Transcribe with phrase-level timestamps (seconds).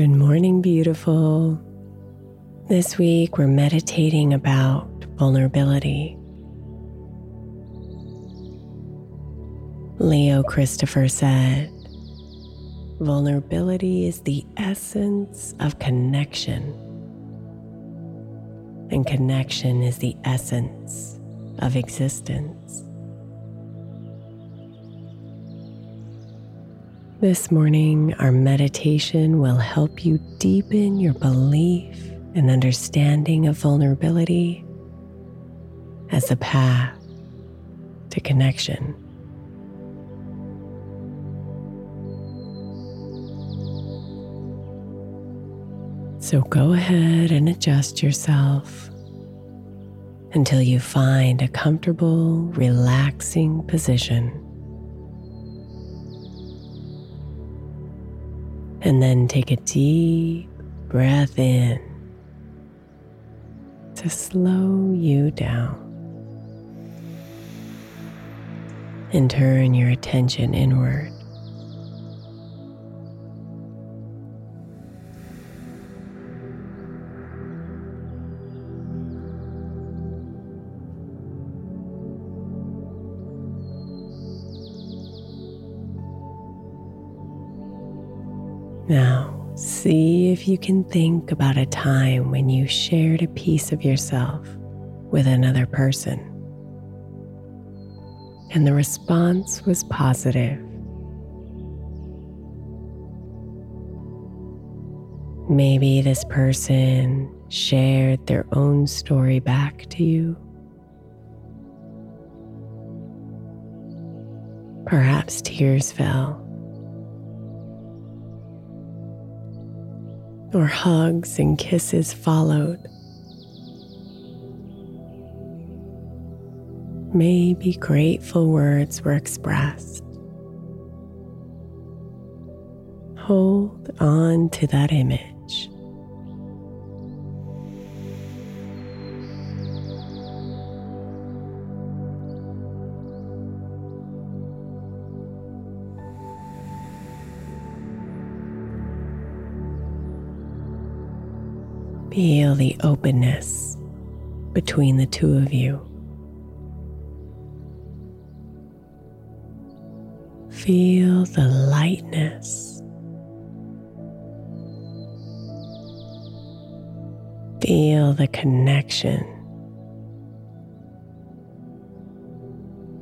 [0.00, 1.60] Good morning, beautiful.
[2.70, 6.16] This week we're meditating about vulnerability.
[9.98, 11.70] Leo Christopher said,
[12.98, 16.62] Vulnerability is the essence of connection,
[18.90, 21.20] and connection is the essence
[21.58, 22.89] of existence.
[27.20, 31.94] This morning, our meditation will help you deepen your belief
[32.34, 34.64] and understanding of vulnerability
[36.12, 36.96] as a path
[38.08, 38.94] to connection.
[46.20, 48.88] So go ahead and adjust yourself
[50.32, 54.49] until you find a comfortable, relaxing position.
[58.82, 60.48] And then take a deep
[60.88, 61.80] breath in
[63.96, 65.86] to slow you down.
[69.12, 71.12] And turn your attention inward.
[88.90, 93.84] Now, see if you can think about a time when you shared a piece of
[93.84, 94.44] yourself
[95.12, 96.18] with another person.
[98.50, 100.58] And the response was positive.
[105.48, 110.36] Maybe this person shared their own story back to you.
[114.84, 116.44] Perhaps tears fell.
[120.54, 122.80] Or hugs and kisses followed.
[127.12, 130.04] Maybe grateful words were expressed.
[133.18, 135.39] Hold on to that image.
[152.12, 153.76] Feel the openness
[154.52, 155.80] between the two of you.
[160.50, 162.82] Feel the lightness.
[167.62, 169.24] Feel the connection.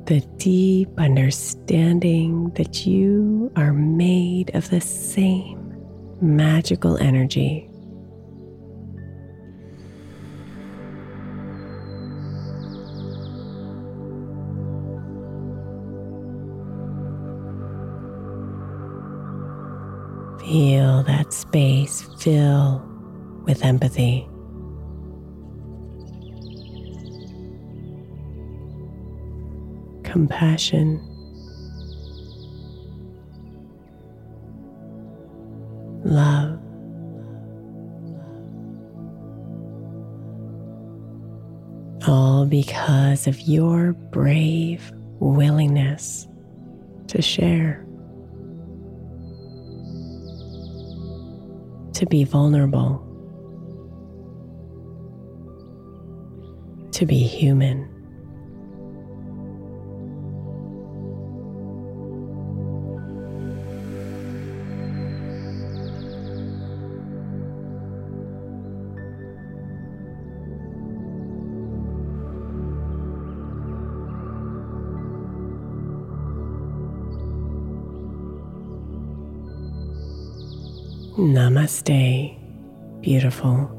[0.05, 5.75] The deep understanding that you are made of the same
[6.21, 7.68] magical energy
[20.49, 22.83] Feel that space fill
[23.45, 24.27] with empathy.
[30.09, 30.99] compassion,
[36.03, 36.59] love.
[42.07, 46.27] All because of your brave willingness
[47.07, 47.85] to share,
[51.99, 53.05] to be vulnerable,
[56.93, 57.98] to be human.
[81.19, 82.33] Namaste,
[83.01, 83.78] beautiful.